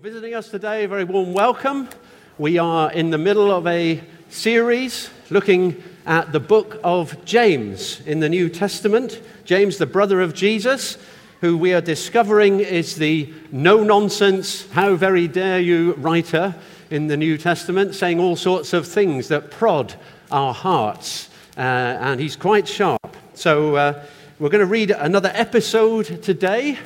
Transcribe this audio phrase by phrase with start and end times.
[0.00, 1.88] visiting us today, a very warm welcome.
[2.36, 8.20] We are in the middle of a series looking at the book of James in
[8.20, 9.22] the New Testament.
[9.46, 10.98] James, the brother of Jesus,
[11.40, 16.54] who we are discovering is the no nonsense, how very dare you writer
[16.90, 19.94] in the New Testament, saying all sorts of things that prod
[20.30, 21.30] our hearts.
[21.56, 23.16] Uh, and he's quite sharp.
[23.32, 24.04] So uh,
[24.38, 26.78] we're going to read another episode today.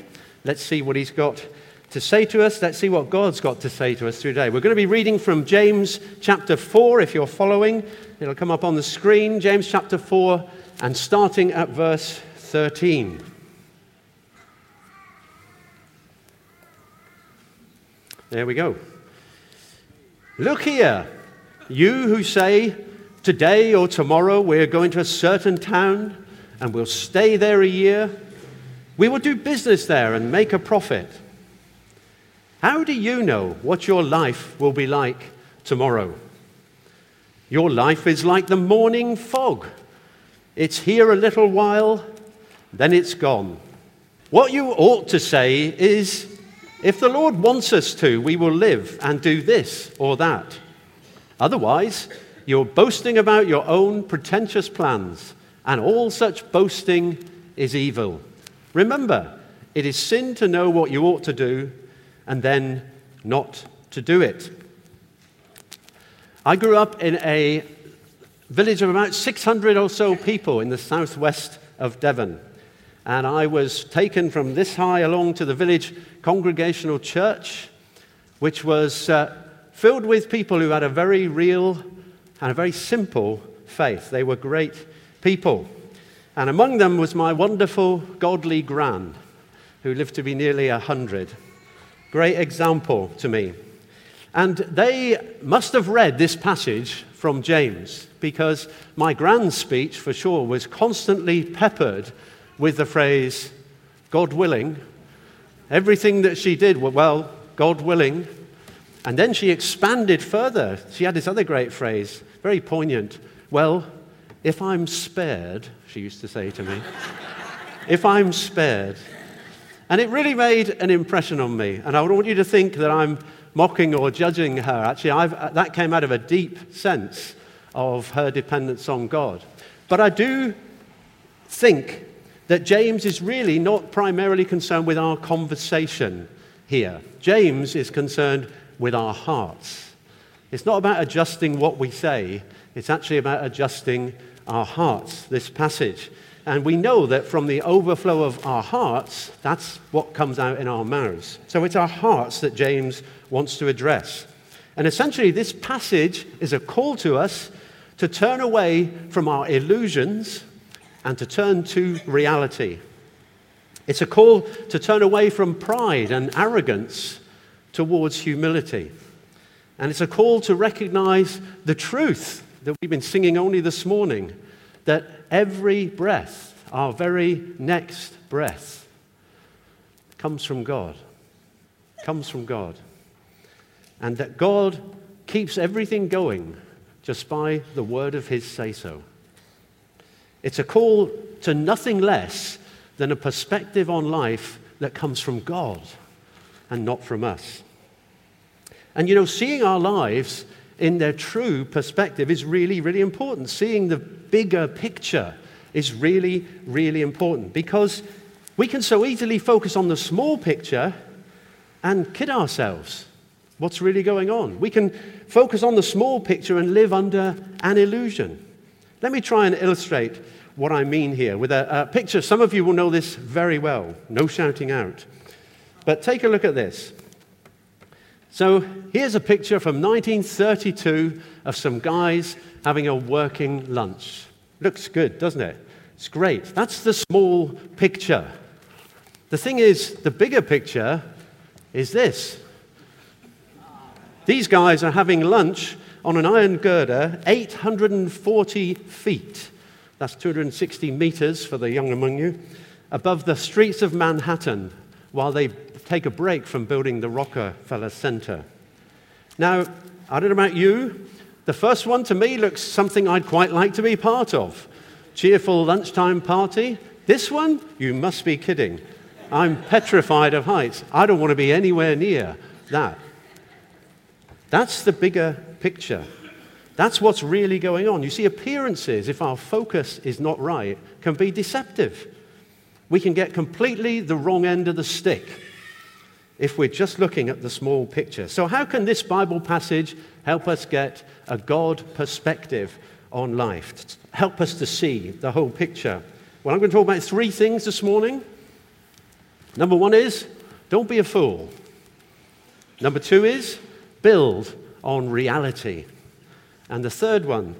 [0.44, 1.44] Let's see what he's got
[1.90, 2.62] to say to us.
[2.62, 4.48] Let's see what God's got to say to us today.
[4.50, 7.82] We're going to be reading from James chapter 4, if you're following.
[8.20, 9.40] It'll come up on the screen.
[9.40, 10.48] James chapter 4,
[10.82, 13.20] and starting at verse 13.
[18.30, 18.76] There we go.
[20.38, 21.06] Look here,
[21.68, 22.76] you who say,
[23.22, 26.24] Today or tomorrow we're going to a certain town
[26.58, 28.10] and we'll stay there a year.
[28.96, 31.10] We will do business there and make a profit.
[32.60, 35.16] How do you know what your life will be like
[35.64, 36.12] tomorrow?
[37.48, 39.66] Your life is like the morning fog.
[40.56, 42.04] It's here a little while,
[42.70, 43.58] then it's gone.
[44.28, 46.38] What you ought to say is,
[46.82, 50.58] if the Lord wants us to, we will live and do this or that.
[51.40, 52.10] Otherwise,
[52.44, 55.32] you're boasting about your own pretentious plans,
[55.64, 57.16] and all such boasting
[57.56, 58.20] is evil.
[58.74, 59.40] Remember,
[59.74, 61.72] it is sin to know what you ought to do
[62.26, 62.82] and then
[63.24, 64.50] not to do it.
[66.44, 67.64] I grew up in a
[68.48, 72.40] village of about 600 or so people in the southwest of Devon.
[73.06, 77.68] And I was taken from this high along to the village congregational church,
[78.38, 79.36] which was uh,
[79.72, 81.82] filled with people who had a very real
[82.40, 84.10] and a very simple faith.
[84.10, 84.86] They were great
[85.20, 85.68] people.
[86.36, 89.14] And among them was my wonderful, godly gran,
[89.82, 91.30] who lived to be nearly a hundred.
[92.10, 93.54] Great example to me.
[94.34, 100.46] And they must have read this passage from James because my grand speech, for sure,
[100.46, 102.12] was constantly peppered
[102.58, 103.52] with the phrase,
[104.10, 104.76] God willing.
[105.70, 108.26] Everything that she did, well, God willing.
[109.04, 110.78] And then she expanded further.
[110.92, 113.18] She had this other great phrase, very poignant.
[113.50, 113.86] Well,
[114.44, 116.80] if I'm spared, she used to say to me,
[117.88, 118.96] if I'm spared,
[119.90, 121.74] and it really made an impression on me.
[121.84, 123.18] And I don't want you to think that I'm
[123.54, 124.84] mocking or judging her.
[124.84, 127.34] Actually, I've, uh, that came out of a deep sense
[127.74, 129.42] of her dependence on God.
[129.88, 130.54] But I do
[131.46, 132.04] think
[132.46, 136.28] that James is really not primarily concerned with our conversation
[136.68, 137.00] here.
[137.18, 139.92] James is concerned with our hearts.
[140.52, 142.44] It's not about adjusting what we say,
[142.76, 144.12] it's actually about adjusting
[144.46, 146.10] our hearts, this passage.
[146.46, 150.68] And we know that from the overflow of our hearts, that's what comes out in
[150.68, 151.38] our mouths.
[151.48, 154.26] So it's our hearts that James wants to address.
[154.76, 157.50] And essentially, this passage is a call to us
[157.98, 160.42] to turn away from our illusions
[161.04, 162.78] and to turn to reality.
[163.86, 167.20] It's a call to turn away from pride and arrogance
[167.72, 168.90] towards humility.
[169.78, 174.32] And it's a call to recognize the truth that we've been singing only this morning
[174.84, 178.86] that every breath, our very next breath,
[180.18, 180.96] comes from God.
[182.04, 182.76] Comes from God.
[184.00, 184.80] And that God
[185.26, 186.56] keeps everything going
[187.02, 189.02] just by the word of his say so.
[190.42, 191.10] It's a call
[191.42, 192.58] to nothing less
[192.96, 195.80] than a perspective on life that comes from God
[196.70, 197.62] and not from us.
[198.94, 200.44] And you know, seeing our lives
[200.80, 203.48] in their true perspective is really, really important.
[203.48, 205.34] Seeing the bigger picture
[205.72, 208.02] is really, really important because
[208.56, 210.94] we can so easily focus on the small picture
[211.82, 213.06] and kid ourselves.
[213.58, 214.58] What's really going on?
[214.58, 214.90] We can
[215.28, 218.44] focus on the small picture and live under an illusion.
[219.02, 220.20] Let me try and illustrate
[220.56, 222.22] what I mean here with a, a picture.
[222.22, 223.94] Some of you will know this very well.
[224.08, 225.04] No shouting out.
[225.84, 226.92] But take a look at this.
[228.32, 228.60] So
[228.92, 234.26] here's a picture from 1932 of some guys having a working lunch.
[234.60, 235.56] Looks good, doesn't it?
[235.94, 236.44] It's great.
[236.44, 238.30] That's the small picture.
[239.30, 241.02] The thing is, the bigger picture
[241.72, 242.40] is this.
[244.26, 249.50] These guys are having lunch on an iron girder, 840 feet.
[249.98, 252.38] That's 260 meters for the young among you,
[252.90, 254.72] above the streets of Manhattan,
[255.12, 255.48] while they
[255.90, 258.44] take a break from building the Rockefeller Center.
[259.38, 259.64] Now,
[260.08, 261.04] I don't know about you,
[261.46, 264.68] the first one to me looks something I'd quite like to be part of.
[265.16, 266.78] Cheerful lunchtime party.
[267.06, 268.80] This one, you must be kidding.
[269.32, 270.84] I'm petrified of heights.
[270.92, 272.36] I don't want to be anywhere near
[272.70, 272.96] that.
[274.48, 276.04] That's the bigger picture.
[276.76, 278.04] That's what's really going on.
[278.04, 282.14] You see, appearances, if our focus is not right, can be deceptive.
[282.88, 285.28] We can get completely the wrong end of the stick
[286.40, 288.26] if we're just looking at the small picture.
[288.26, 289.94] So, how can this Bible passage
[290.24, 292.76] help us get a God perspective
[293.12, 293.96] on life?
[294.12, 296.02] Help us to see the whole picture.
[296.42, 298.24] Well, I'm going to talk about three things this morning.
[299.56, 300.26] Number one is
[300.70, 301.50] don't be a fool.
[302.80, 303.58] Number two is
[304.00, 305.84] build on reality.
[306.70, 307.54] And the third one,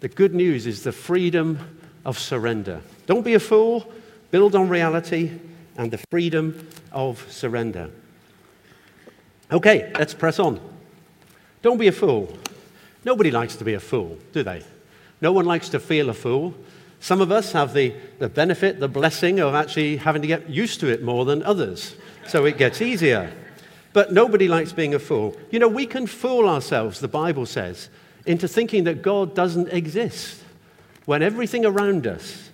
[0.00, 1.58] the good news is the freedom
[2.04, 2.82] of surrender.
[3.06, 3.90] Don't be a fool,
[4.30, 5.30] build on reality
[5.78, 7.90] and the freedom of surrender.
[9.50, 10.60] Okay, let's press on.
[11.62, 12.36] Don't be a fool.
[13.04, 14.62] Nobody likes to be a fool, do they?
[15.20, 16.54] No one likes to feel a fool.
[17.00, 20.80] Some of us have the, the benefit, the blessing of actually having to get used
[20.80, 21.94] to it more than others.
[22.26, 23.32] So it gets easier.
[23.92, 25.36] But nobody likes being a fool.
[25.50, 27.88] You know, we can fool ourselves, the Bible says,
[28.26, 30.42] into thinking that God doesn't exist
[31.04, 32.50] when everything around us,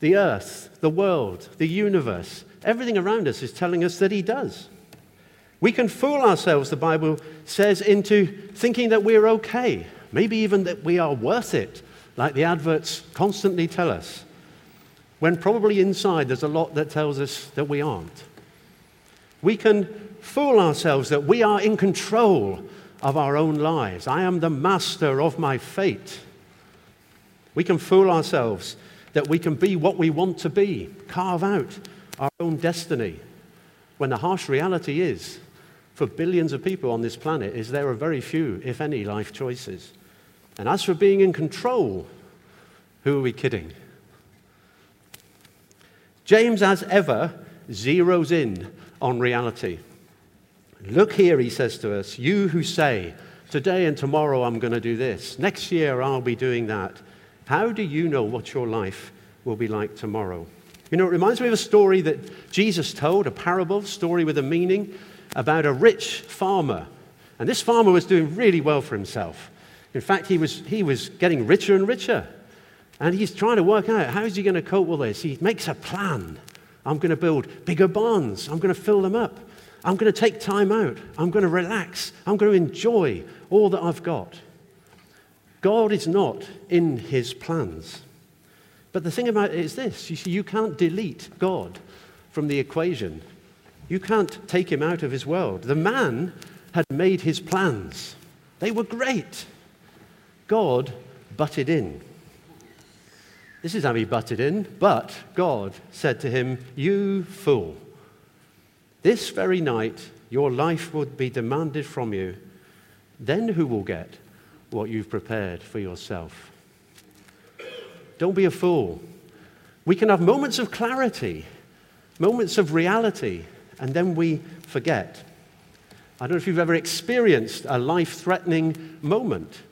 [0.00, 4.68] the earth, the world, the universe, everything around us is telling us that He does.
[5.60, 10.84] We can fool ourselves, the Bible says, into thinking that we're okay, maybe even that
[10.84, 11.82] we are worth it,
[12.16, 14.24] like the adverts constantly tell us,
[15.18, 18.24] when probably inside there's a lot that tells us that we aren't.
[19.42, 19.86] We can
[20.20, 22.62] fool ourselves that we are in control
[23.02, 24.06] of our own lives.
[24.06, 26.20] I am the master of my fate.
[27.54, 28.76] We can fool ourselves
[29.12, 31.78] that we can be what we want to be, carve out
[32.18, 33.18] our own destiny,
[33.96, 35.40] when the harsh reality is,
[35.98, 39.32] for billions of people on this planet, is there are very few, if any, life
[39.32, 39.92] choices.
[40.56, 42.06] And as for being in control,
[43.02, 43.72] who are we kidding?
[46.24, 47.34] James, as ever,
[47.68, 48.72] zeroes in
[49.02, 49.80] on reality.
[50.82, 53.12] Look here, he says to us, you who say,
[53.50, 56.96] Today and tomorrow I'm going to do this, next year I'll be doing that.
[57.46, 59.10] How do you know what your life
[59.44, 60.46] will be like tomorrow?
[60.92, 64.38] You know, it reminds me of a story that Jesus told, a parable, story with
[64.38, 64.96] a meaning,
[65.36, 66.86] about a rich farmer.
[67.38, 69.50] And this farmer was doing really well for himself.
[69.94, 72.26] In fact, he was, he was getting richer and richer.
[73.00, 75.22] And he's trying to work out how is he going to cope with this.
[75.22, 76.38] He makes a plan.
[76.84, 78.48] I'm going to build bigger barns.
[78.48, 79.38] I'm going to fill them up.
[79.84, 80.98] I'm going to take time out.
[81.16, 82.12] I'm going to relax.
[82.26, 84.40] I'm going to enjoy all that I've got.
[85.60, 88.02] God is not in his plans.
[88.92, 91.78] But the thing about it is this you see, you can't delete God
[92.32, 93.22] from the equation.
[93.88, 95.62] You can't take him out of his world.
[95.62, 96.32] The man
[96.72, 98.14] had made his plans,
[98.58, 99.46] they were great.
[100.46, 100.92] God
[101.36, 102.00] butted in.
[103.62, 104.66] This is how he butted in.
[104.78, 107.76] But God said to him, You fool,
[109.02, 112.36] this very night your life would be demanded from you.
[113.20, 114.18] Then who will get
[114.70, 116.50] what you've prepared for yourself?
[118.18, 119.00] Don't be a fool.
[119.84, 121.46] We can have moments of clarity,
[122.18, 123.44] moments of reality,
[123.80, 125.22] and then we forget.
[126.20, 129.62] I don't know if you've ever experienced a life threatening moment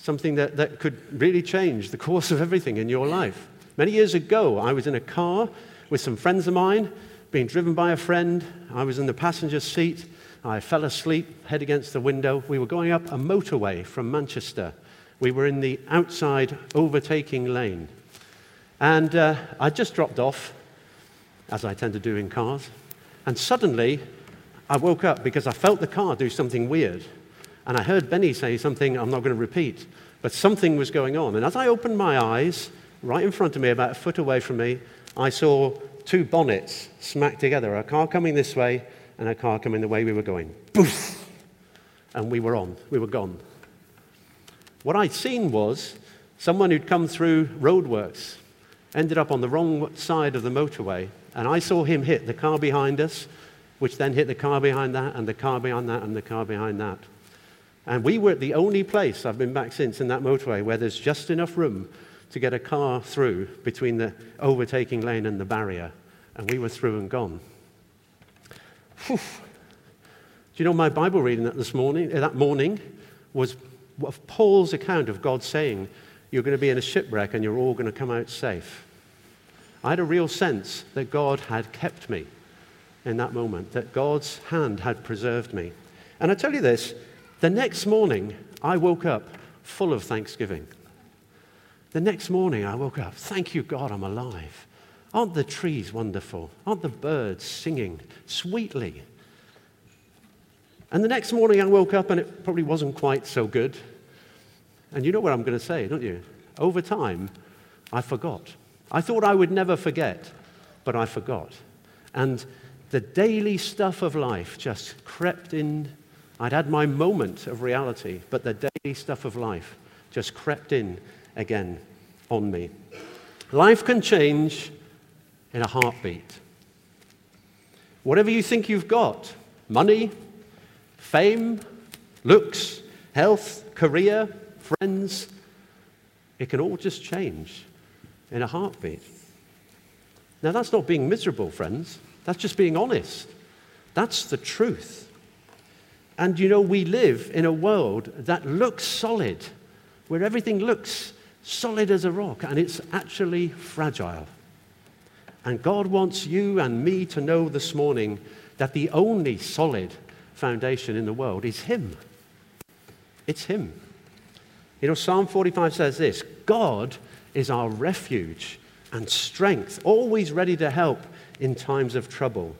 [0.00, 3.48] something that, that could really change the course of everything in your life.
[3.76, 5.48] Many years ago, I was in a car
[5.90, 6.90] with some friends of mine,
[7.30, 8.44] being driven by a friend.
[8.72, 10.06] I was in the passenger seat.
[10.42, 12.42] I fell asleep, head against the window.
[12.48, 14.72] We were going up a motorway from Manchester.
[15.20, 17.88] We were in the outside overtaking lane.
[18.80, 20.54] And uh, I just dropped off,
[21.50, 22.70] as I tend to do in cars.
[23.26, 24.00] And suddenly,
[24.68, 27.04] I woke up because I felt the car do something weird.
[27.66, 29.86] And I heard Benny say something I'm not going to repeat,
[30.22, 31.36] but something was going on.
[31.36, 32.70] And as I opened my eyes,
[33.02, 34.78] right in front of me, about a foot away from me,
[35.16, 35.72] I saw
[36.04, 38.84] two bonnets smacked together a car coming this way
[39.18, 40.54] and a car coming the way we were going.
[40.72, 41.28] Boof!
[42.14, 43.38] And we were on, we were gone.
[44.82, 45.96] What I'd seen was
[46.38, 48.36] someone who'd come through roadworks,
[48.94, 52.34] ended up on the wrong side of the motorway, and I saw him hit the
[52.34, 53.26] car behind us,
[53.78, 56.44] which then hit the car behind that, and the car behind that, and the car
[56.44, 56.98] behind that.
[57.86, 60.76] And we were at the only place, I've been back since, in that motorway where
[60.76, 61.88] there's just enough room
[62.30, 65.92] to get a car through between the overtaking lane and the barrier.
[66.36, 67.40] And we were through and gone.
[69.06, 69.16] Whew.
[69.16, 69.22] Do
[70.56, 72.78] you know my Bible reading that this morning, eh, that morning
[73.32, 73.56] was
[74.26, 75.88] Paul's account of God saying,
[76.30, 78.84] You're going to be in a shipwreck and you're all going to come out safe.
[79.82, 82.26] I had a real sense that God had kept me
[83.04, 85.72] in that moment, that God's hand had preserved me.
[86.20, 86.94] And I tell you this
[87.40, 89.28] the next morning, I woke up
[89.62, 90.66] full of thanksgiving.
[91.92, 94.66] The next morning, I woke up, thank you, God, I'm alive.
[95.12, 96.50] Aren't the trees wonderful?
[96.66, 99.02] Aren't the birds singing sweetly?
[100.92, 103.76] And the next morning I woke up and it probably wasn't quite so good.
[104.92, 106.22] And you know what I'm going to say, don't you?
[106.58, 107.30] Over time,
[107.92, 108.54] I forgot.
[108.90, 110.30] I thought I would never forget,
[110.84, 111.52] but I forgot.
[112.14, 112.44] And
[112.90, 115.88] the daily stuff of life just crept in.
[116.40, 119.76] I'd had my moment of reality, but the daily stuff of life
[120.10, 120.98] just crept in
[121.36, 121.78] again
[122.30, 122.70] on me.
[123.52, 124.72] Life can change
[125.52, 126.38] in a heartbeat.
[128.02, 129.32] Whatever you think you've got
[129.68, 130.10] money,
[130.96, 131.60] fame,
[132.24, 132.80] looks,
[133.12, 134.28] health, career,
[134.58, 135.28] friends
[136.38, 137.64] it can all just change
[138.30, 139.02] in a heartbeat.
[140.42, 141.98] Now, that's not being miserable, friends.
[142.24, 143.28] That's just being honest.
[143.94, 145.08] That's the truth.
[146.16, 149.44] And you know, we live in a world that looks solid,
[150.08, 154.26] where everything looks solid as a rock, and it's actually fragile.
[155.44, 158.18] And God wants you and me to know this morning
[158.58, 159.94] that the only solid
[160.34, 161.96] foundation in the world is Him.
[163.26, 163.72] It's Him.
[164.80, 166.96] You know, Psalm 45 says this God
[167.34, 168.58] is our refuge
[168.92, 171.00] and strength, always ready to help
[171.38, 172.54] in times of trouble.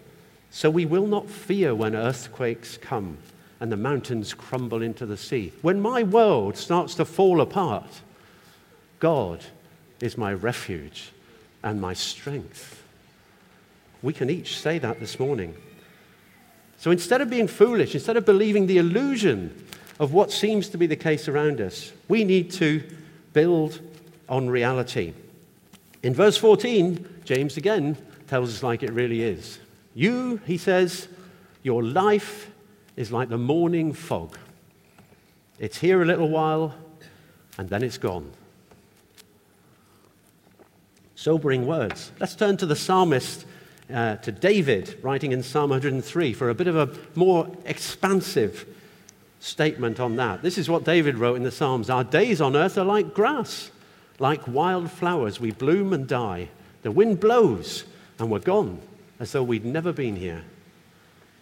[0.50, 3.19] So we will not fear when earthquakes come
[3.61, 5.53] and the mountains crumble into the sea.
[5.62, 8.00] When my world starts to fall apart,
[8.99, 9.45] God
[10.00, 11.12] is my refuge
[11.62, 12.83] and my strength.
[14.03, 15.55] We can each say that this morning.
[16.79, 19.67] So instead of being foolish, instead of believing the illusion
[19.99, 22.83] of what seems to be the case around us, we need to
[23.35, 23.81] build
[24.30, 25.12] on reality.
[26.02, 29.58] In verse 14, James again tells us like it really is.
[29.92, 31.08] You, he says,
[31.62, 32.50] your life
[32.96, 34.38] is like the morning fog.
[35.58, 36.75] It's here a little while,
[37.58, 38.30] and then it's gone.
[41.16, 42.12] Sobering words.
[42.18, 43.44] Let's turn to the psalmist,
[43.92, 48.66] uh, to David, writing in Psalm 103, for a bit of a more expansive
[49.40, 50.40] statement on that.
[50.40, 53.70] This is what David wrote in the Psalms Our days on earth are like grass,
[54.21, 55.41] like wild flowers.
[55.41, 56.49] We bloom and die.
[56.83, 57.85] The wind blows,
[58.21, 58.81] and we're gone
[59.19, 60.45] as though we'd never been here.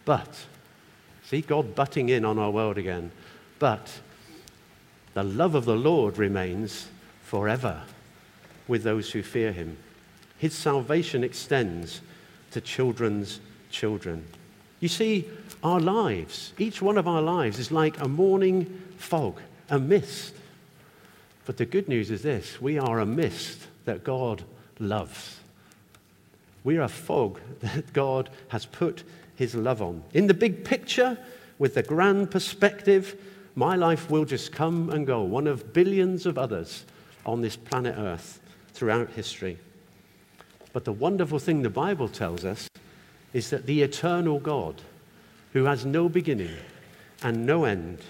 [0.06, 0.46] But,
[1.24, 3.10] see God butting in on our world again.
[3.58, 4.00] But
[5.12, 6.88] the love of the Lord remains
[7.22, 7.82] forever
[8.66, 9.76] with those who fear him.
[10.38, 12.00] His salvation extends
[12.52, 14.24] to children's children.
[14.80, 15.28] You see,
[15.62, 20.34] our lives, each one of our lives, is like a morning fog, a mist.
[21.48, 24.44] But the good news is this we are a mist that God
[24.78, 25.40] loves.
[26.62, 29.02] We are a fog that God has put
[29.34, 30.02] his love on.
[30.12, 31.16] In the big picture,
[31.58, 33.18] with the grand perspective,
[33.54, 36.84] my life will just come and go, one of billions of others
[37.24, 38.40] on this planet Earth
[38.74, 39.56] throughout history.
[40.74, 42.68] But the wonderful thing the Bible tells us
[43.32, 44.82] is that the eternal God,
[45.54, 46.58] who has no beginning
[47.22, 48.00] and no end,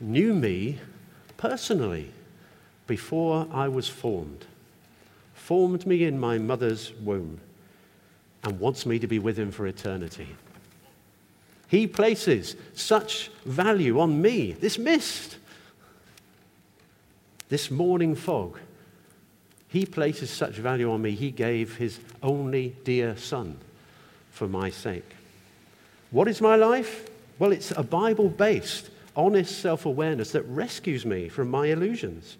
[0.00, 0.80] knew me
[1.36, 2.10] personally
[2.88, 4.46] before I was formed,
[5.34, 7.38] formed me in my mother's womb
[8.42, 10.26] and wants me to be with him for eternity.
[11.68, 15.36] He places such value on me, this mist,
[17.50, 18.58] this morning fog.
[19.68, 23.58] He places such value on me, he gave his only dear son
[24.30, 25.14] for my sake.
[26.10, 27.10] What is my life?
[27.38, 32.38] Well, it's a Bible based, honest self awareness that rescues me from my illusions.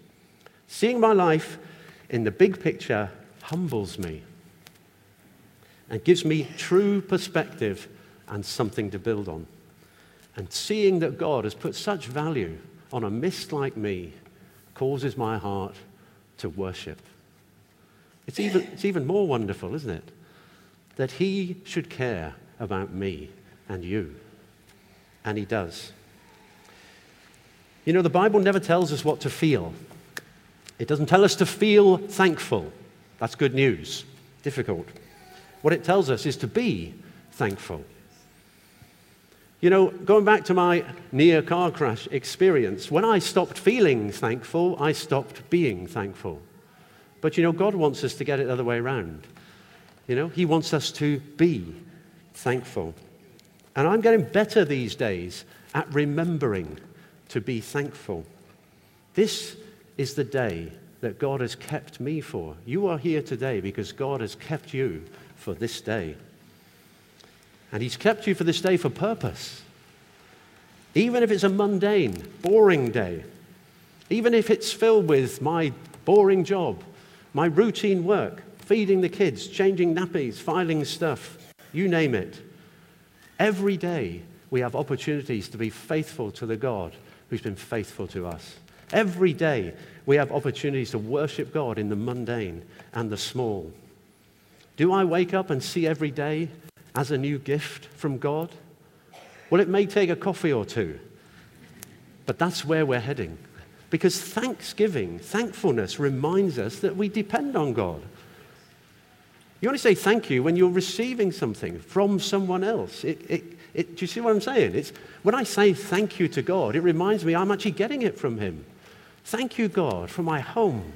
[0.69, 1.59] Seeing my life
[2.11, 3.11] in the big picture
[3.43, 4.23] humbles me
[5.91, 7.89] and gives me true perspective
[8.29, 9.47] and something to build on.
[10.37, 12.59] And seeing that God has put such value
[12.93, 14.13] on a mist like me
[14.75, 15.75] causes my heart
[16.39, 17.01] to worship.
[18.27, 20.11] It's even, it's even more wonderful, isn't it?
[20.97, 23.31] That He should care about me
[23.69, 24.15] and you.
[25.25, 25.93] And He does.
[27.85, 29.73] You know, the Bible never tells us what to feel,
[30.79, 32.73] it doesn't tell us to feel thankful.
[33.19, 34.05] That's good news.
[34.43, 34.87] Difficult.
[35.63, 36.95] What it tells us is to be
[37.33, 37.85] thankful.
[39.61, 44.81] You know, going back to my near car crash experience, when I stopped feeling thankful,
[44.81, 46.41] I stopped being thankful.
[47.21, 49.27] But you know, God wants us to get it the other way around.
[50.07, 51.75] You know, He wants us to be
[52.35, 52.95] thankful.
[53.75, 55.45] And I'm getting better these days
[55.75, 56.79] at remembering
[57.31, 58.25] to be thankful.
[59.15, 59.57] This
[59.99, 62.57] is the day that God has kept me for.
[62.65, 65.05] You are here today because God has kept you
[65.37, 66.17] for this day.
[67.71, 69.63] And He's kept you for this day for purpose.
[70.95, 73.25] Even if it's a mundane, boring day,
[74.11, 75.73] even if it's filled with my
[76.05, 76.83] boring job,
[77.35, 81.37] my routine work, feeding the kids, changing nappies, filing stuff,
[81.73, 82.41] you name it.
[83.39, 86.95] Every day we have opportunities to be faithful to the God
[87.29, 88.57] who's been faithful to us.
[88.93, 89.75] Every day,
[90.07, 92.65] we have opportunities to worship God in the mundane
[92.95, 93.71] and the small.
[94.77, 96.49] Do I wake up and see every day
[96.95, 98.51] as a new gift from God?
[99.51, 100.99] Well, it may take a coffee or two,
[102.27, 103.39] but that's where we're heading.
[103.91, 108.03] Because thanksgiving, thankfulness reminds us that we depend on God.
[109.61, 113.03] You only say thank you when you're receiving something from someone else.
[113.03, 114.75] It, it, it, do you see what I'm saying?
[114.75, 114.93] It's,
[115.23, 118.39] when I say thank you to God, it reminds me I'm actually getting it from
[118.39, 118.65] Him.
[119.29, 120.95] Thank you, God, for my home,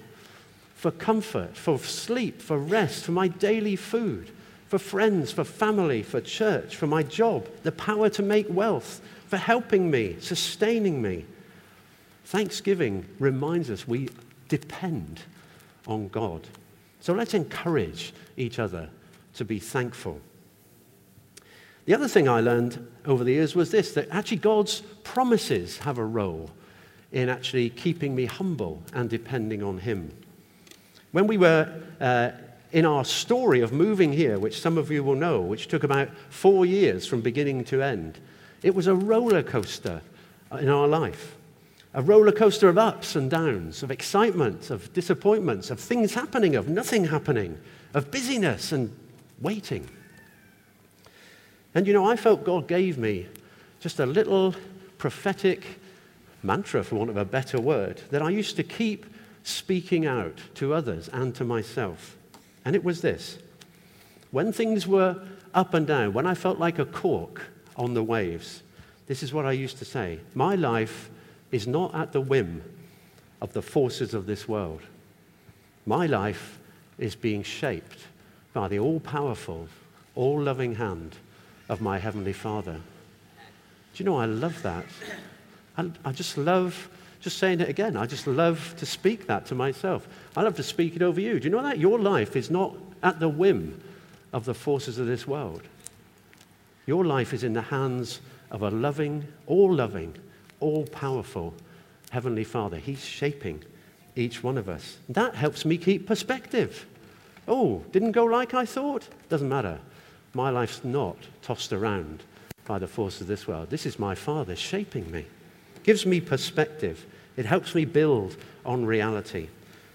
[0.75, 4.31] for comfort, for sleep, for rest, for my daily food,
[4.69, 9.37] for friends, for family, for church, for my job, the power to make wealth, for
[9.37, 11.27] helping me, sustaining me.
[12.25, 14.09] Thanksgiving reminds us we
[14.49, 15.21] depend
[15.87, 16.49] on God.
[17.01, 18.89] So let's encourage each other
[19.35, 20.23] to be thankful.
[21.85, 25.99] The other thing I learned over the years was this that actually God's promises have
[25.99, 26.49] a role
[27.12, 30.11] in actually keeping me humble and depending on Him.
[31.12, 32.31] When we were uh,
[32.73, 36.09] in our story of moving here, which some of you will know, which took about
[36.31, 38.19] four years from beginning to end,
[38.62, 40.00] it was a roller coaster
[40.59, 41.37] in our life.
[41.95, 46.69] A roller coaster of ups and downs, of excitement, of disappointments, of things happening, of
[46.69, 47.59] nothing happening,
[47.92, 48.97] of busyness and
[49.42, 49.87] waiting.
[51.75, 53.26] And you know, I felt God gave me
[53.81, 54.54] just a little
[54.97, 55.81] prophetic
[56.43, 59.07] mantra, for want of a better word, that I used to keep
[59.45, 62.17] speaking out to others and to myself.
[62.65, 63.39] And it was this
[64.31, 65.23] when things were
[65.55, 67.43] up and down, when I felt like a cork
[67.77, 68.63] on the waves,
[69.07, 71.11] this is what I used to say My life
[71.51, 72.63] is not at the whim
[73.41, 74.81] of the forces of this world.
[75.85, 76.59] My life
[76.99, 78.07] is being shaped
[78.53, 79.69] by the all powerful,
[80.15, 81.17] all loving hand
[81.69, 82.81] of my Heavenly Father.
[83.95, 84.87] Do you know, I love that.
[85.76, 86.88] I, I just love
[87.23, 87.97] just saying it again.
[87.97, 90.09] I just love to speak that to myself.
[90.37, 91.38] I love to speak it over you.
[91.38, 91.79] Do you know that?
[91.79, 93.81] Your life is not at the whim
[94.33, 95.62] of the forces of this world.
[96.85, 98.20] Your life is in the hands
[98.51, 100.16] of a loving, all loving,
[100.59, 101.55] all powerful
[102.11, 102.79] Heavenly Father.
[102.79, 103.62] He's shaping
[104.16, 104.99] each one of us.
[105.09, 106.87] That helps me keep perspective.
[107.47, 109.09] Oh, didn't go like I thought?
[109.29, 109.79] Doesn't matter.
[110.35, 112.23] My life's not tossed around
[112.64, 113.70] by the force of this world.
[113.70, 115.25] This is my Father shaping me.
[115.83, 117.05] Gives me perspective.
[117.37, 119.49] It helps me build on reality.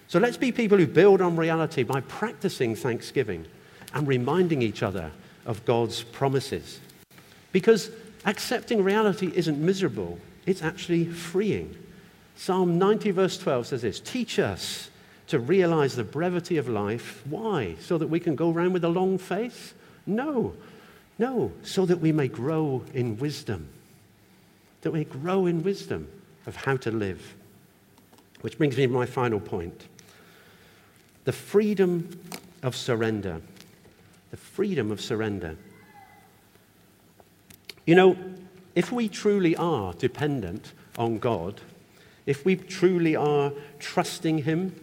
[0.07, 3.45] So let's be people who build on reality by practicing thanksgiving
[3.93, 5.11] and reminding each other
[5.45, 6.79] of God's promises.
[7.51, 7.91] Because
[8.25, 11.75] accepting reality isn't miserable, it's actually freeing.
[12.35, 14.89] Psalm 90, verse 12 says this Teach us
[15.27, 17.21] to realize the brevity of life.
[17.25, 17.75] Why?
[17.81, 19.73] So that we can go around with a long face?
[20.05, 20.53] No.
[21.19, 21.51] No.
[21.63, 23.67] So that we may grow in wisdom.
[24.87, 26.07] That we grow in wisdom
[26.45, 27.35] of how to live.
[28.39, 29.85] Which brings me to my final point
[31.25, 32.17] the freedom
[32.63, 33.41] of surrender.
[34.31, 35.57] The freedom of surrender.
[37.85, 38.17] You know,
[38.75, 41.59] if we truly are dependent on God,
[42.25, 44.73] if we truly are trusting Him,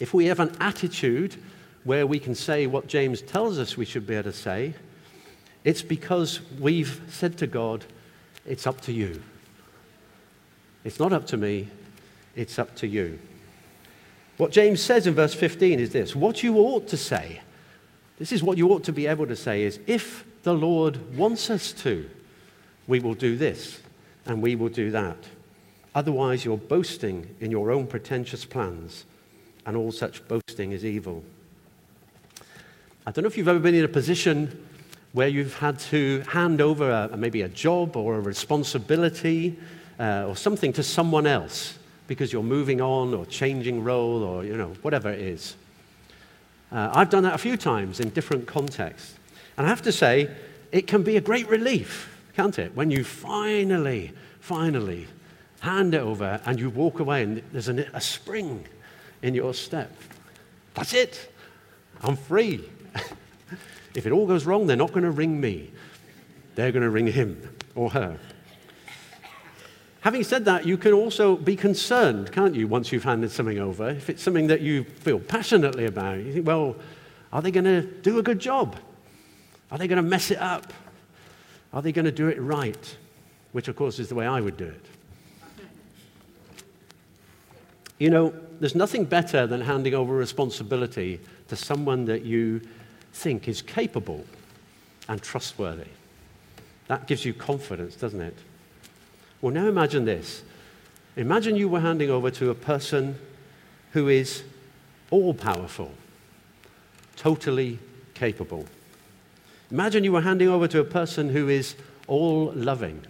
[0.00, 1.36] if we have an attitude
[1.84, 4.72] where we can say what James tells us we should be able to say,
[5.62, 7.84] it's because we've said to God,
[8.46, 9.22] It's up to you.
[10.84, 11.68] It's not up to me,
[12.36, 13.18] it's up to you.
[14.36, 17.40] What James says in verse 15 is this What you ought to say,
[18.18, 21.50] this is what you ought to be able to say, is if the Lord wants
[21.50, 22.08] us to,
[22.86, 23.80] we will do this
[24.26, 25.16] and we will do that.
[25.94, 29.06] Otherwise, you're boasting in your own pretentious plans
[29.64, 31.24] and all such boasting is evil.
[33.06, 34.65] I don't know if you've ever been in a position
[35.16, 39.58] where you've had to hand over a, maybe a job or a responsibility
[39.98, 44.54] uh, or something to someone else because you're moving on or changing role or you
[44.54, 45.56] know whatever it is.
[46.70, 49.14] Uh, I've done that a few times in different contexts,
[49.56, 50.28] and I have to say
[50.70, 55.06] it can be a great relief, can't it, when you finally, finally
[55.60, 58.66] hand it over and you walk away and there's a, a spring
[59.22, 59.90] in your step.
[60.74, 61.32] That's it.
[62.02, 62.68] I'm free.
[63.94, 65.70] if it all goes wrong, they're not going to ring me.
[66.54, 68.18] They're going to ring him or her.
[70.00, 73.90] Having said that, you can also be concerned, can't you, once you've handed something over?
[73.90, 76.76] If it's something that you feel passionately about, you think, well,
[77.32, 78.76] are they going to do a good job?
[79.70, 80.72] Are they going to mess it up?
[81.72, 82.96] Are they going to do it right?
[83.52, 84.86] Which, of course, is the way I would do it.
[87.98, 92.60] You know, there's nothing better than handing over responsibility to someone that you
[93.16, 94.24] think is capable
[95.08, 95.88] and trustworthy.
[96.88, 98.36] That gives you confidence, doesn't it?
[99.40, 100.42] Well, now imagine this.
[101.16, 103.18] Imagine you were handing over to a person
[103.92, 104.42] who is
[105.10, 105.92] all powerful,
[107.16, 107.78] totally
[108.12, 108.66] capable.
[109.70, 111.74] Imagine you were handing over to a person who is
[112.06, 113.00] all loving,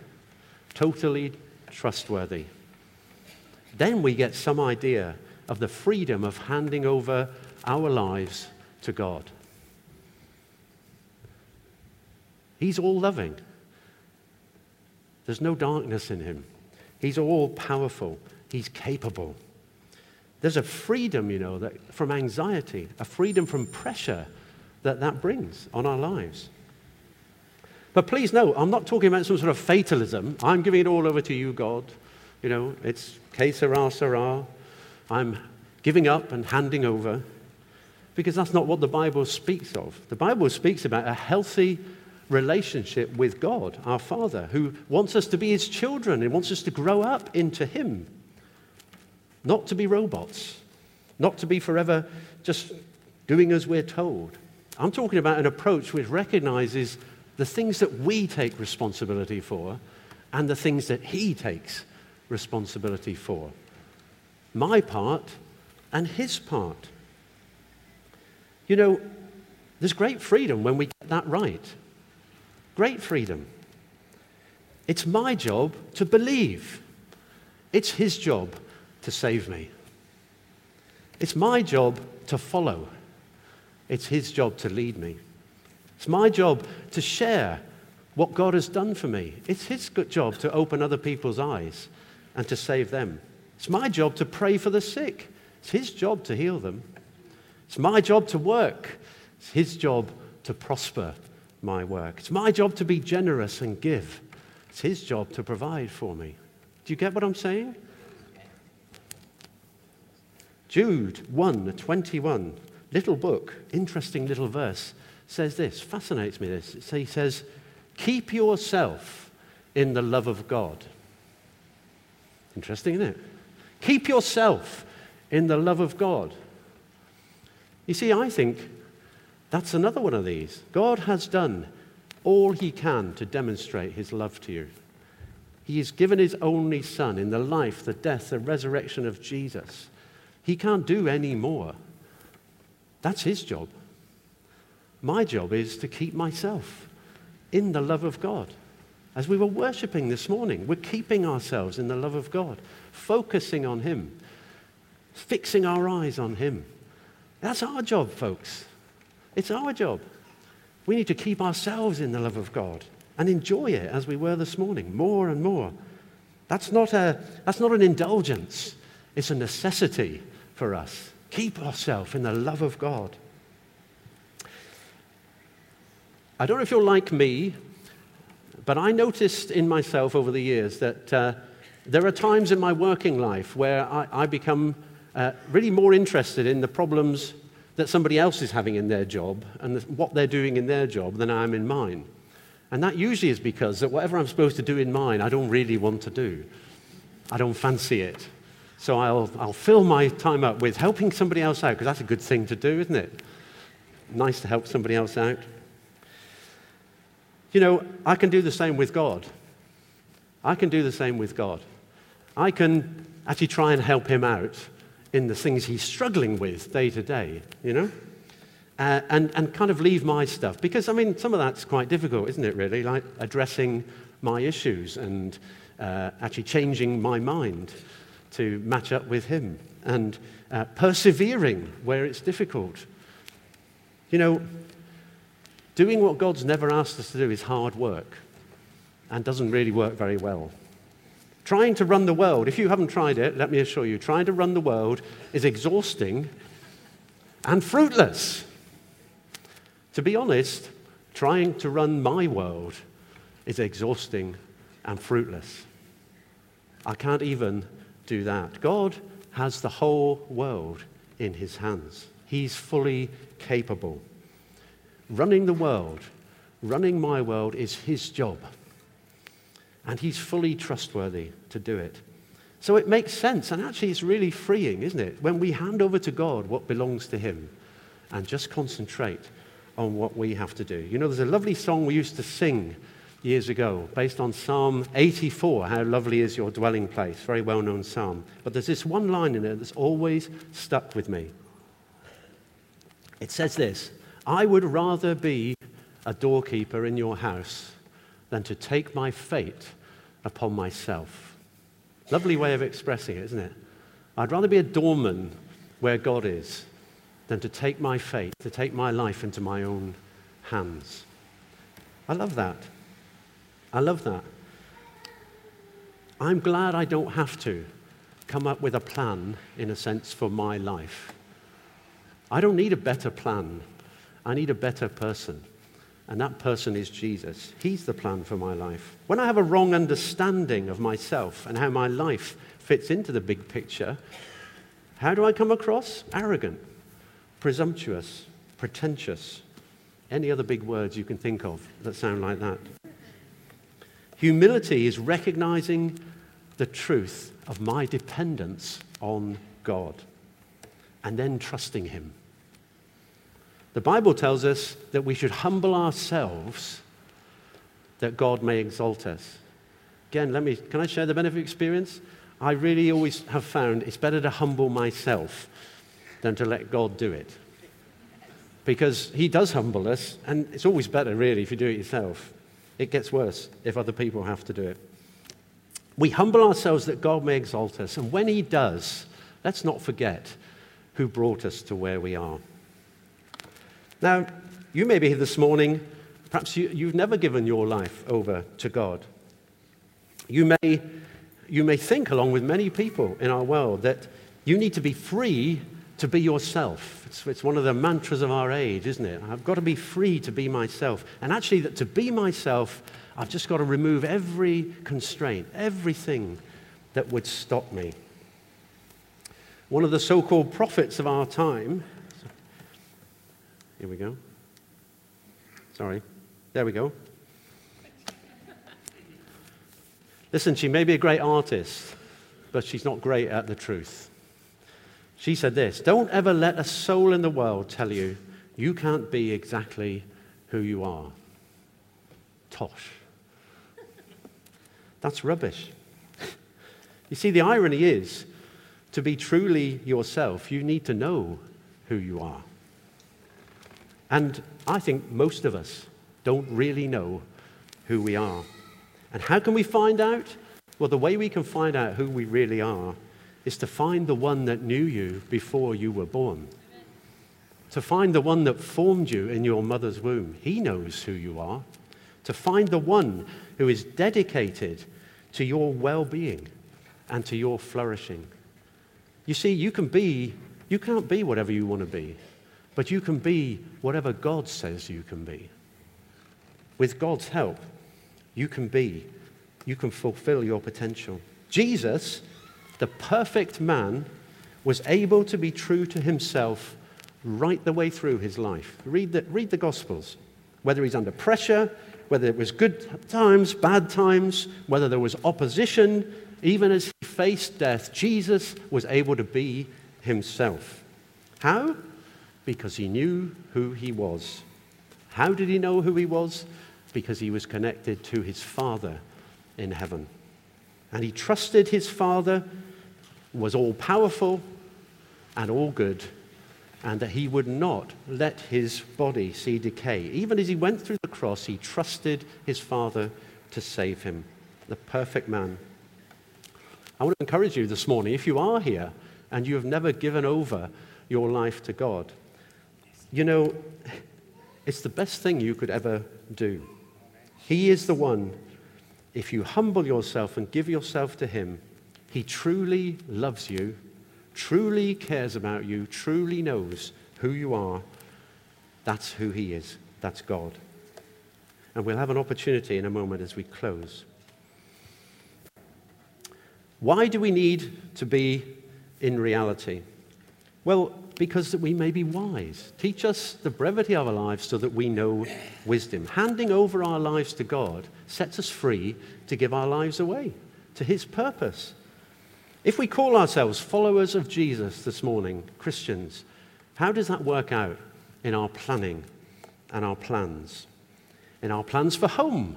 [0.72, 1.32] totally
[1.70, 2.44] trustworthy.
[3.76, 5.16] Then we get some idea
[5.48, 7.28] of the freedom of handing over
[7.66, 8.46] our lives
[8.82, 9.30] to God.
[12.58, 13.36] He's all loving.
[15.26, 16.44] There's no darkness in him.
[17.00, 18.18] He's all powerful.
[18.50, 19.34] He's capable.
[20.40, 24.26] There's a freedom, you know, that, from anxiety, a freedom from pressure
[24.82, 26.48] that that brings on our lives.
[27.92, 30.36] But please know, I'm not talking about some sort of fatalism.
[30.42, 31.84] I'm giving it all over to you, God.
[32.42, 34.46] You know, it's que sera, sera.
[35.10, 35.38] I'm
[35.82, 37.22] giving up and handing over.
[38.14, 40.00] Because that's not what the Bible speaks of.
[40.08, 41.78] The Bible speaks about a healthy
[42.28, 46.62] relationship with God, our Father, who wants us to be His children and wants us
[46.64, 48.06] to grow up into Him.
[49.44, 50.58] Not to be robots,
[51.18, 52.06] not to be forever
[52.42, 52.72] just
[53.26, 54.36] doing as we're told.
[54.78, 56.98] I'm talking about an approach which recognizes
[57.36, 59.78] the things that we take responsibility for
[60.32, 61.84] and the things that He takes
[62.28, 63.52] responsibility for.
[64.52, 65.30] My part
[65.92, 66.88] and His part.
[68.66, 69.00] You know,
[69.80, 71.74] there's great freedom when we get that right.
[72.76, 73.46] Great freedom.
[74.86, 76.82] It's my job to believe.
[77.72, 78.54] It's his job
[79.02, 79.70] to save me.
[81.18, 82.86] It's my job to follow.
[83.88, 85.16] It's his job to lead me.
[85.96, 87.60] It's my job to share
[88.14, 89.34] what God has done for me.
[89.48, 91.88] It's his good job to open other people's eyes
[92.34, 93.20] and to save them.
[93.56, 95.32] It's my job to pray for the sick.
[95.60, 96.82] It's his job to heal them.
[97.66, 98.98] It's my job to work.
[99.38, 100.10] It's his job
[100.44, 101.14] to prosper
[101.62, 102.16] my work.
[102.18, 104.20] It's my job to be generous and give.
[104.70, 106.34] It's his job to provide for me.
[106.84, 107.74] Do you get what I'm saying?
[110.68, 112.54] Jude 1 21,
[112.92, 114.94] little book, interesting little verse,
[115.26, 116.76] says this, fascinates me this.
[116.80, 117.44] So He says,
[117.96, 119.30] Keep yourself
[119.74, 120.84] in the love of God.
[122.54, 123.18] Interesting, isn't it?
[123.80, 124.84] Keep yourself
[125.30, 126.34] in the love of God.
[127.86, 128.58] You see, I think
[129.56, 130.62] that's another one of these.
[130.72, 131.66] God has done
[132.24, 134.68] all he can to demonstrate his love to you.
[135.64, 139.88] He has given his only son in the life, the death, the resurrection of Jesus.
[140.42, 141.74] He can't do any more.
[143.00, 143.70] That's his job.
[145.00, 146.86] My job is to keep myself
[147.50, 148.48] in the love of God.
[149.14, 152.60] As we were worshiping this morning, we're keeping ourselves in the love of God,
[152.92, 154.20] focusing on him,
[155.14, 156.66] fixing our eyes on him.
[157.40, 158.66] That's our job, folks.
[159.36, 160.00] It's our job.
[160.86, 162.84] We need to keep ourselves in the love of God
[163.18, 165.72] and enjoy it as we were this morning, more and more.
[166.48, 168.74] That's not, a, that's not an indulgence,
[169.14, 170.22] it's a necessity
[170.54, 171.10] for us.
[171.30, 173.16] Keep ourselves in the love of God.
[176.38, 177.54] I don't know if you're like me,
[178.64, 181.32] but I noticed in myself over the years that uh,
[181.84, 184.74] there are times in my working life where I, I become
[185.14, 187.32] uh, really more interested in the problems
[187.76, 191.16] that somebody else is having in their job and what they're doing in their job
[191.16, 192.04] than I am in mine.
[192.70, 195.48] And that usually is because that whatever I'm supposed to do in mine, I don't
[195.48, 196.44] really want to do.
[197.30, 198.28] I don't fancy it.
[198.78, 202.04] So I'll, I'll fill my time up with helping somebody else out, because that's a
[202.04, 203.22] good thing to do, isn't it?
[204.10, 205.38] Nice to help somebody else out.
[207.52, 209.26] You know, I can do the same with God.
[210.44, 211.60] I can do the same with God.
[212.36, 214.56] I can actually try and help him out
[215.16, 217.90] in the things he's struggling with day to day, you know?
[218.78, 220.60] Uh, and, and kind of leave my stuff.
[220.60, 222.82] Because, I mean, some of that's quite difficult, isn't it, really?
[222.82, 223.82] Like addressing
[224.20, 225.38] my issues and
[225.80, 227.72] uh, actually changing my mind
[228.32, 230.18] to match up with him and
[230.50, 232.84] uh, persevering where it's difficult.
[234.10, 234.42] You know,
[235.76, 238.18] doing what God's never asked us to do is hard work
[239.08, 240.50] and doesn't really work very well.
[241.46, 244.26] Trying to run the world, if you haven't tried it, let me assure you, trying
[244.26, 245.00] to run the world
[245.32, 246.28] is exhausting
[247.44, 248.44] and fruitless.
[249.94, 250.68] To be honest,
[251.14, 252.74] trying to run my world
[253.46, 254.34] is exhausting
[254.84, 255.64] and fruitless.
[256.84, 257.64] I can't even
[258.06, 258.60] do that.
[258.60, 258.96] God
[259.30, 260.82] has the whole world
[261.20, 264.02] in his hands, he's fully capable.
[265.08, 266.00] Running the world,
[266.60, 268.38] running my world is his job
[269.86, 271.96] and he's fully trustworthy to do it.
[272.60, 275.22] So it makes sense, and actually, it's really freeing, isn't it?
[275.22, 277.48] When we hand over to God what belongs to him
[278.10, 279.20] and just concentrate
[279.78, 280.78] on what we have to do.
[280.78, 282.74] You know, there's a lovely song we used to sing
[283.22, 287.82] years ago based on Psalm 84, How Lovely is Your Dwelling Place, very well known
[287.82, 288.24] psalm.
[288.42, 291.30] But there's this one line in it that's always stuck with me.
[293.20, 293.90] It says this
[294.26, 295.54] I would rather be
[296.04, 297.72] a doorkeeper in your house
[298.36, 299.68] than to take my fate
[300.22, 301.38] upon myself.
[302.10, 303.52] Lovely way of expressing it, isn't it?
[304.18, 305.34] I'd rather be a doorman
[305.80, 306.66] where God is
[307.28, 309.94] than to take my fate, to take my life into my own
[310.50, 311.06] hands.
[312.10, 312.58] I love that.
[313.72, 314.22] I love that.
[316.20, 317.64] I'm glad I don't have to
[318.26, 321.14] come up with a plan, in a sense, for my life.
[322.30, 323.62] I don't need a better plan.
[324.26, 325.42] I need a better person.
[326.08, 327.52] And that person is Jesus.
[327.60, 328.96] He's the plan for my life.
[329.08, 333.20] When I have a wrong understanding of myself and how my life fits into the
[333.20, 333.98] big picture,
[334.98, 336.04] how do I come across?
[336.12, 336.60] Arrogant,
[337.40, 339.42] presumptuous, pretentious.
[340.10, 342.58] Any other big words you can think of that sound like that.
[344.16, 345.98] Humility is recognizing
[346.56, 349.94] the truth of my dependence on God
[351.04, 352.12] and then trusting Him.
[353.76, 356.80] The Bible tells us that we should humble ourselves
[357.98, 359.36] that God may exalt us.
[360.10, 362.00] Again, let me, can I share the benefit experience?
[362.40, 365.46] I really always have found it's better to humble myself
[366.22, 367.30] than to let God do it.
[368.64, 372.32] Because He does humble us, and it's always better, really, if you do it yourself.
[372.78, 374.78] It gets worse if other people have to do it.
[375.98, 379.04] We humble ourselves that God may exalt us, and when He does,
[379.44, 380.34] let's not forget
[380.94, 382.38] who brought us to where we are.
[384.02, 384.26] Now,
[384.74, 385.80] you may be here this morning,
[386.30, 389.04] perhaps you, you've never given your life over to God.
[390.28, 390.82] You may,
[391.48, 394.06] you may think, along with many people in our world, that
[394.44, 395.62] you need to be free
[395.96, 397.06] to be yourself.
[397.06, 399.22] It's, it's one of the mantras of our age, isn't it?
[399.30, 401.04] I've got to be free to be myself.
[401.22, 402.82] And actually, that to be myself,
[403.16, 406.36] I've just got to remove every constraint, everything
[406.92, 407.94] that would stop me.
[409.70, 411.82] One of the so called prophets of our time
[413.78, 414.16] here we go.
[415.74, 416.02] Sorry.
[416.52, 416.92] There we go.
[420.32, 421.94] Listen, she may be a great artist,
[422.52, 424.10] but she's not great at the truth.
[425.18, 428.16] She said this Don't ever let a soul in the world tell you
[428.56, 430.04] you can't be exactly
[430.48, 431.10] who you are.
[432.50, 432.90] Tosh.
[435.00, 435.70] That's rubbish.
[437.08, 438.26] You see, the irony is
[438.90, 441.38] to be truly yourself, you need to know
[441.88, 442.42] who you are.
[444.10, 445.86] And I think most of us
[446.24, 447.22] don't really know
[447.86, 448.42] who we are.
[449.12, 450.36] And how can we find out?
[450.78, 452.94] Well, the way we can find out who we really are
[453.44, 456.48] is to find the one that knew you before you were born.
[457.70, 460.36] To find the one that formed you in your mother's womb.
[460.40, 461.62] He knows who you are.
[462.24, 463.26] To find the one
[463.58, 464.84] who is dedicated
[465.32, 466.48] to your well being
[467.08, 468.26] and to your flourishing.
[469.26, 470.34] You see, you can be,
[470.68, 472.16] you can't be whatever you want to be.
[472.76, 475.48] But you can be whatever God says you can be.
[476.78, 477.58] With God's help,
[478.34, 479.06] you can be,
[479.64, 481.20] you can fulfill your potential.
[481.48, 482.20] Jesus,
[482.78, 484.04] the perfect man,
[484.62, 486.76] was able to be true to himself
[487.24, 488.76] right the way through his life.
[488.84, 490.18] Read the, read the Gospels.
[490.62, 491.74] Whether he's under pressure,
[492.08, 496.12] whether it was good times, bad times, whether there was opposition,
[496.42, 499.66] even as he faced death, Jesus was able to be
[500.02, 500.84] himself.
[501.38, 501.74] How?
[502.46, 504.42] Because he knew who he was.
[505.10, 506.46] How did he know who he was?
[506.94, 509.00] Because he was connected to his Father
[509.58, 510.06] in heaven.
[510.92, 512.42] And he trusted his Father
[513.34, 514.40] was all powerful
[515.36, 516.02] and all good,
[516.82, 520.04] and that he would not let his body see decay.
[520.04, 523.10] Even as he went through the cross, he trusted his Father
[523.50, 524.24] to save him,
[524.68, 525.58] the perfect man.
[526.98, 528.92] I want to encourage you this morning if you are here
[529.30, 530.70] and you have never given over
[531.08, 532.12] your life to God,
[533.12, 533.54] you know,
[534.66, 536.66] it's the best thing you could ever do.
[537.38, 538.32] He is the one,
[539.14, 541.60] if you humble yourself and give yourself to Him,
[542.10, 543.76] He truly loves you,
[544.34, 547.82] truly cares about you, truly knows who you are.
[548.84, 549.78] That's who He is.
[550.00, 550.52] That's God.
[551.74, 554.04] And we'll have an opportunity in a moment as we close.
[556.80, 558.42] Why do we need to be
[559.00, 559.82] in reality?
[560.64, 562.72] Well, because that we may be wise.
[562.78, 565.26] Teach us the brevity of our lives so that we know
[565.64, 566.06] wisdom.
[566.08, 570.32] Handing over our lives to God sets us free to give our lives away
[570.74, 571.74] to His purpose.
[572.64, 576.24] If we call ourselves followers of Jesus this morning, Christians,
[576.74, 577.78] how does that work out
[578.22, 579.04] in our planning
[579.72, 580.66] and our plans?
[581.42, 582.56] In our plans for home,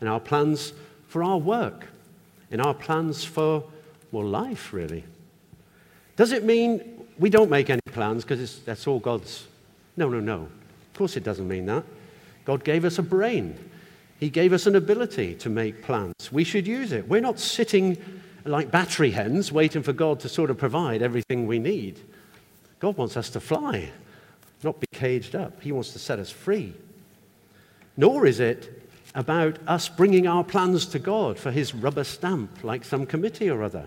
[0.00, 0.72] in our plans
[1.06, 1.86] for our work,
[2.50, 3.64] in our plans for
[4.12, 5.04] well, life, really.
[6.16, 9.46] Does it mean we don't make any plans because that's all God's?
[9.96, 10.42] No, no, no.
[10.42, 11.84] Of course, it doesn't mean that.
[12.46, 13.56] God gave us a brain,
[14.18, 16.32] He gave us an ability to make plans.
[16.32, 17.06] We should use it.
[17.06, 17.98] We're not sitting
[18.46, 22.00] like battery hens waiting for God to sort of provide everything we need.
[22.78, 23.90] God wants us to fly,
[24.62, 25.60] not be caged up.
[25.62, 26.72] He wants to set us free.
[27.98, 28.82] Nor is it
[29.14, 33.62] about us bringing our plans to God for His rubber stamp, like some committee or
[33.62, 33.86] other.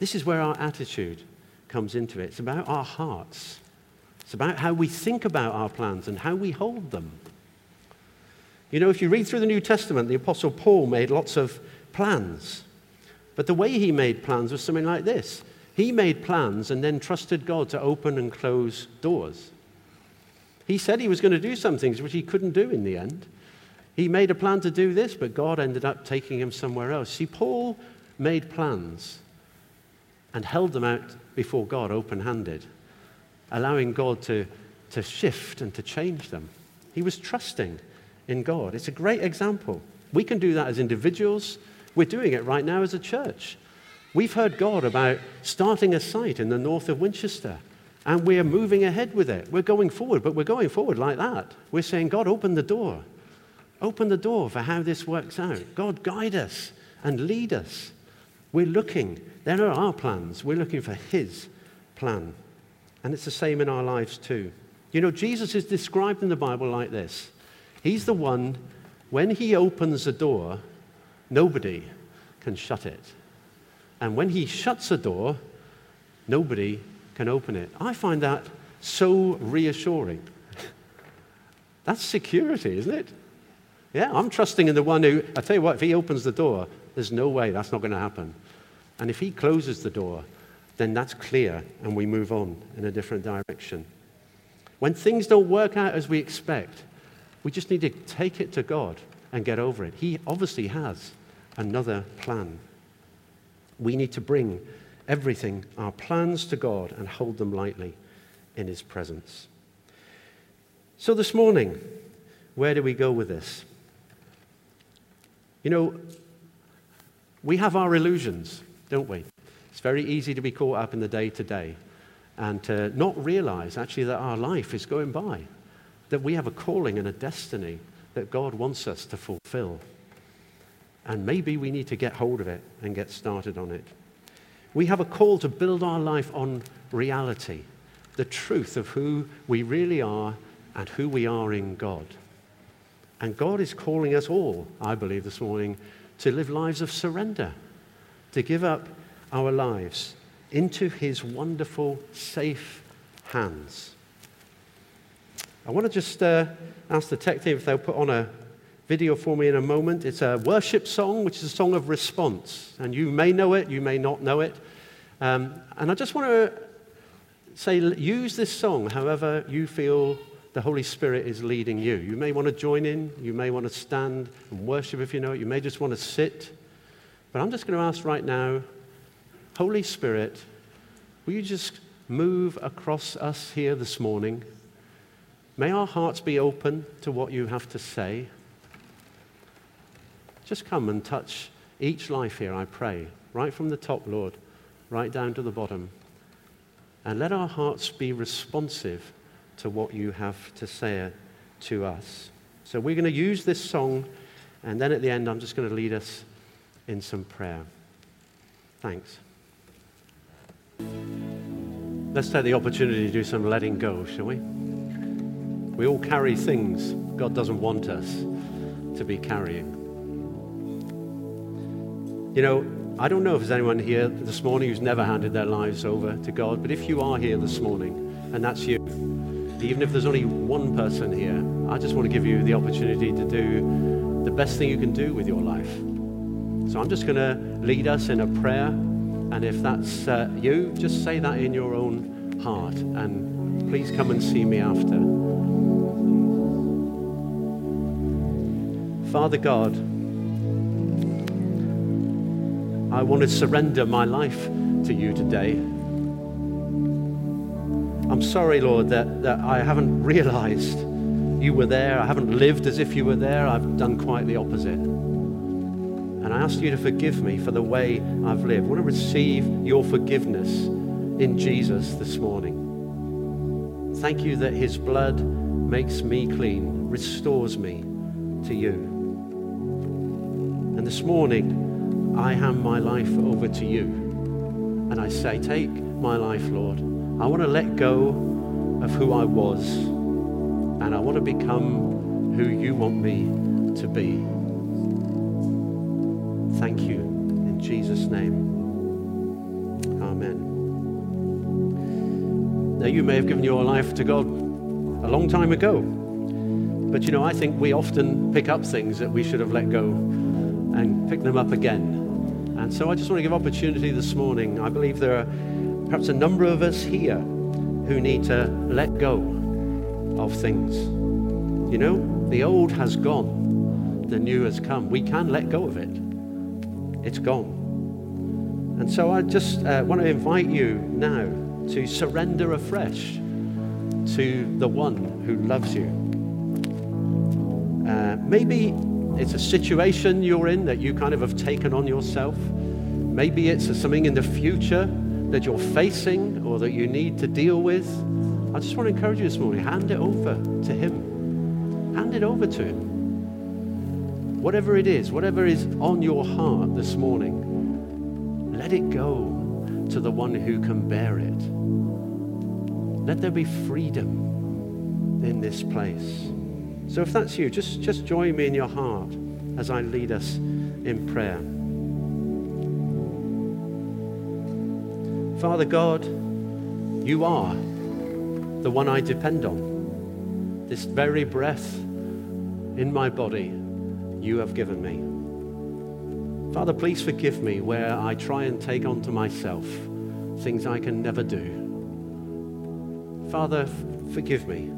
[0.00, 1.22] This is where our attitude
[1.74, 2.26] comes into it.
[2.26, 3.58] It's about our hearts.
[4.20, 7.10] It's about how we think about our plans and how we hold them.
[8.70, 11.58] You know, if you read through the New Testament, the Apostle Paul made lots of
[11.92, 12.62] plans.
[13.34, 15.42] But the way he made plans was something like this
[15.74, 19.50] he made plans and then trusted God to open and close doors.
[20.68, 22.96] He said he was going to do some things which he couldn't do in the
[22.96, 23.26] end.
[23.96, 27.10] He made a plan to do this, but God ended up taking him somewhere else.
[27.10, 27.76] See, Paul
[28.16, 29.18] made plans
[30.32, 32.64] and held them out before God open handed,
[33.50, 34.46] allowing God to,
[34.90, 36.48] to shift and to change them.
[36.92, 37.80] He was trusting
[38.28, 38.74] in God.
[38.74, 39.80] It's a great example.
[40.12, 41.58] We can do that as individuals.
[41.94, 43.58] We're doing it right now as a church.
[44.14, 47.58] We've heard God about starting a site in the north of Winchester,
[48.06, 49.50] and we're moving ahead with it.
[49.50, 51.52] We're going forward, but we're going forward like that.
[51.72, 53.02] We're saying, God, open the door.
[53.82, 55.62] Open the door for how this works out.
[55.74, 56.70] God, guide us
[57.02, 57.90] and lead us.
[58.54, 59.20] We're looking.
[59.42, 60.44] There are our plans.
[60.44, 61.48] We're looking for His
[61.96, 62.34] plan.
[63.02, 64.52] And it's the same in our lives too.
[64.92, 67.32] You know, Jesus is described in the Bible like this
[67.82, 68.56] He's the one,
[69.10, 70.60] when He opens a door,
[71.30, 71.82] nobody
[72.38, 73.00] can shut it.
[74.00, 75.36] And when He shuts a door,
[76.28, 76.78] nobody
[77.16, 77.70] can open it.
[77.80, 78.46] I find that
[78.80, 80.22] so reassuring.
[81.84, 83.08] That's security, isn't it?
[83.92, 86.32] Yeah, I'm trusting in the one who, I tell you what, if he opens the
[86.32, 88.34] door, there's no way that's not going to happen.
[88.98, 90.24] And if he closes the door,
[90.76, 93.84] then that's clear and we move on in a different direction.
[94.78, 96.82] When things don't work out as we expect,
[97.42, 99.00] we just need to take it to God
[99.32, 99.94] and get over it.
[99.94, 101.12] He obviously has
[101.56, 102.58] another plan.
[103.78, 104.60] We need to bring
[105.08, 107.94] everything, our plans to God, and hold them lightly
[108.56, 109.48] in His presence.
[110.96, 111.80] So, this morning,
[112.54, 113.64] where do we go with this?
[115.62, 116.00] You know,
[117.42, 118.62] we have our illusions,
[118.94, 119.24] don't we?
[119.72, 121.74] It's very easy to be caught up in the day to day
[122.36, 125.40] and to not realize actually that our life is going by,
[126.10, 127.80] that we have a calling and a destiny
[128.14, 129.80] that God wants us to fulfill.
[131.06, 133.84] And maybe we need to get hold of it and get started on it.
[134.74, 137.62] We have a call to build our life on reality,
[138.14, 140.36] the truth of who we really are
[140.76, 142.06] and who we are in God.
[143.20, 145.78] And God is calling us all, I believe, this morning
[146.18, 147.54] to live lives of surrender,
[148.34, 148.88] to give up
[149.32, 150.14] our lives
[150.50, 152.82] into His wonderful, safe
[153.26, 153.94] hands.
[155.66, 156.46] I want to just uh,
[156.90, 158.28] ask the tech team if they'll put on a
[158.86, 160.04] video for me in a moment.
[160.04, 162.74] It's a worship song, which is a song of response.
[162.78, 164.54] And you may know it, you may not know it.
[165.20, 166.52] Um, and I just want to
[167.54, 170.18] say, use this song however you feel
[170.52, 171.94] the Holy Spirit is leading you.
[171.94, 175.20] You may want to join in, you may want to stand and worship if you
[175.20, 176.52] know it, you may just want to sit.
[177.34, 178.62] But I'm just going to ask right now
[179.58, 180.40] Holy Spirit,
[181.26, 184.44] will you just move across us here this morning?
[185.56, 188.28] May our hearts be open to what you have to say.
[190.44, 194.34] Just come and touch each life here, I pray, right from the top, Lord,
[194.88, 195.90] right down to the bottom.
[197.04, 199.12] And let our hearts be responsive
[199.56, 201.10] to what you have to say
[201.62, 202.30] to us.
[202.62, 204.04] So we're going to use this song,
[204.62, 206.22] and then at the end, I'm just going to lead us
[206.86, 207.64] in some prayer.
[208.80, 209.18] Thanks.
[212.14, 214.36] Let's take the opportunity to do some letting go, shall we?
[214.36, 218.24] We all carry things God doesn't want us
[218.98, 219.72] to be carrying.
[222.34, 222.66] You know,
[222.98, 226.16] I don't know if there's anyone here this morning who's never handed their lives over
[226.16, 227.92] to God, but if you are here this morning,
[228.32, 228.76] and that's you,
[229.60, 233.12] even if there's only one person here, I just want to give you the opportunity
[233.12, 235.93] to do the best thing you can do with your life.
[236.70, 237.34] So I'm just going to
[237.64, 238.66] lead us in a prayer.
[238.66, 242.74] And if that's uh, you, just say that in your own heart.
[242.74, 245.00] And please come and see me after.
[249.10, 249.76] Father God,
[252.92, 254.44] I want to surrender my life
[254.86, 255.52] to you today.
[258.10, 260.78] I'm sorry, Lord, that, that I haven't realized
[261.42, 261.98] you were there.
[261.98, 263.46] I haven't lived as if you were there.
[263.46, 264.93] I've done quite the opposite.
[266.24, 268.64] And I ask you to forgive me for the way I've lived.
[268.64, 273.94] I want to receive your forgiveness in Jesus this morning.
[274.00, 277.82] Thank you that his blood makes me clean, restores me
[278.48, 278.72] to you.
[280.78, 283.82] And this morning, I hand my life over to you.
[284.90, 286.78] And I say, Take my life, Lord.
[286.80, 288.08] I want to let go
[288.82, 293.24] of who I was, and I want to become who you want me
[293.80, 294.33] to be.
[297.64, 298.34] Jesus' name.
[300.02, 300.38] Amen.
[302.78, 305.80] Now, you may have given your life to God a long time ago.
[305.80, 309.70] But you know, I think we often pick up things that we should have let
[309.70, 312.54] go and pick them up again.
[312.58, 314.60] And so I just want to give opportunity this morning.
[314.60, 315.26] I believe there are
[315.86, 319.14] perhaps a number of us here who need to let go
[320.18, 320.76] of things.
[321.72, 324.90] You know, the old has gone, the new has come.
[324.90, 326.04] We can let go of it
[327.04, 327.53] it's gone.
[328.78, 331.24] And so I just uh, want to invite you now
[331.72, 333.14] to surrender afresh
[334.16, 335.86] to the one who loves you.
[337.88, 338.74] Uh, maybe
[339.20, 342.36] it's a situation you're in that you kind of have taken on yourself.
[342.36, 344.86] Maybe it's something in the future
[345.30, 347.86] that you're facing or that you need to deal with.
[348.54, 351.94] I just want to encourage you this morning hand it over to Him.
[351.94, 354.42] Hand it over to Him.
[354.42, 357.53] Whatever it is, whatever is on your heart this morning,
[358.64, 361.42] let it go to the one who can bear it.
[363.04, 366.30] Let there be freedom in this place.
[366.88, 369.14] So if that's you, just, just join me in your heart
[369.58, 371.36] as I lead us in prayer.
[375.42, 376.02] Father God,
[377.06, 380.64] you are the one I depend on.
[380.68, 383.52] This very breath in my body
[384.22, 385.13] you have given me.
[386.54, 389.66] Father, please forgive me where I try and take onto myself
[390.38, 393.26] things I can never do.
[393.28, 393.66] Father,
[394.12, 394.68] forgive me.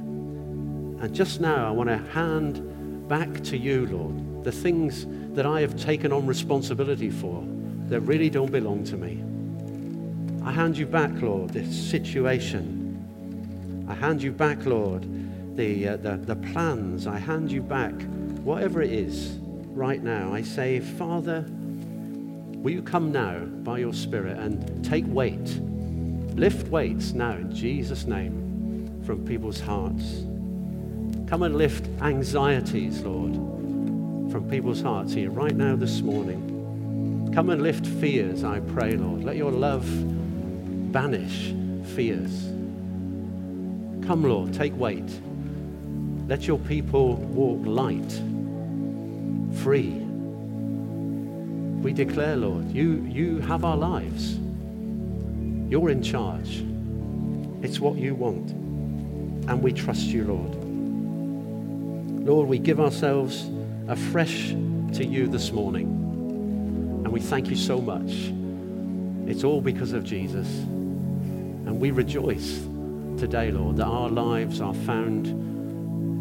[1.03, 5.05] And just now, I want to hand back to you, Lord, the things
[5.35, 7.45] that I have taken on responsibility for
[7.89, 9.22] that really don't belong to me.
[10.47, 13.85] I hand you back, Lord, this situation.
[13.87, 15.07] I hand you back, Lord,
[15.59, 17.07] the, uh, the, the plans.
[17.07, 17.93] I hand you back
[18.43, 19.37] whatever it is
[19.77, 21.45] right now, I say, Father,
[22.66, 25.60] will you come now by your Spirit and take weight,
[26.34, 30.24] lift weights now in Jesus' name from people's hearts.
[31.28, 33.34] Come and lift anxieties, Lord,
[34.32, 37.30] from people's hearts here right now this morning.
[37.32, 39.22] Come and lift fears, I pray, Lord.
[39.22, 39.86] Let your love
[40.90, 41.54] banish
[41.94, 42.46] fears.
[44.08, 45.20] Come, Lord, take weight.
[46.26, 48.20] Let your people walk light
[49.62, 50.05] free.
[51.87, 54.34] We declare, Lord, you, you have our lives.
[55.70, 56.64] You're in charge.
[57.62, 58.51] It's what you want.
[59.49, 62.26] And we trust you, Lord.
[62.26, 63.49] Lord, we give ourselves
[63.87, 64.49] afresh
[64.95, 65.87] to you this morning.
[67.05, 68.32] And we thank you so much.
[69.30, 70.49] It's all because of Jesus.
[70.49, 72.59] And we rejoice
[73.16, 75.28] today, Lord, that our lives are found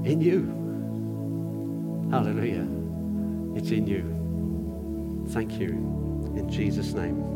[0.05, 0.43] in you.
[2.11, 2.67] Hallelujah.
[3.57, 4.14] It's in you.
[5.29, 5.69] Thank you.
[6.35, 7.34] In Jesus' name.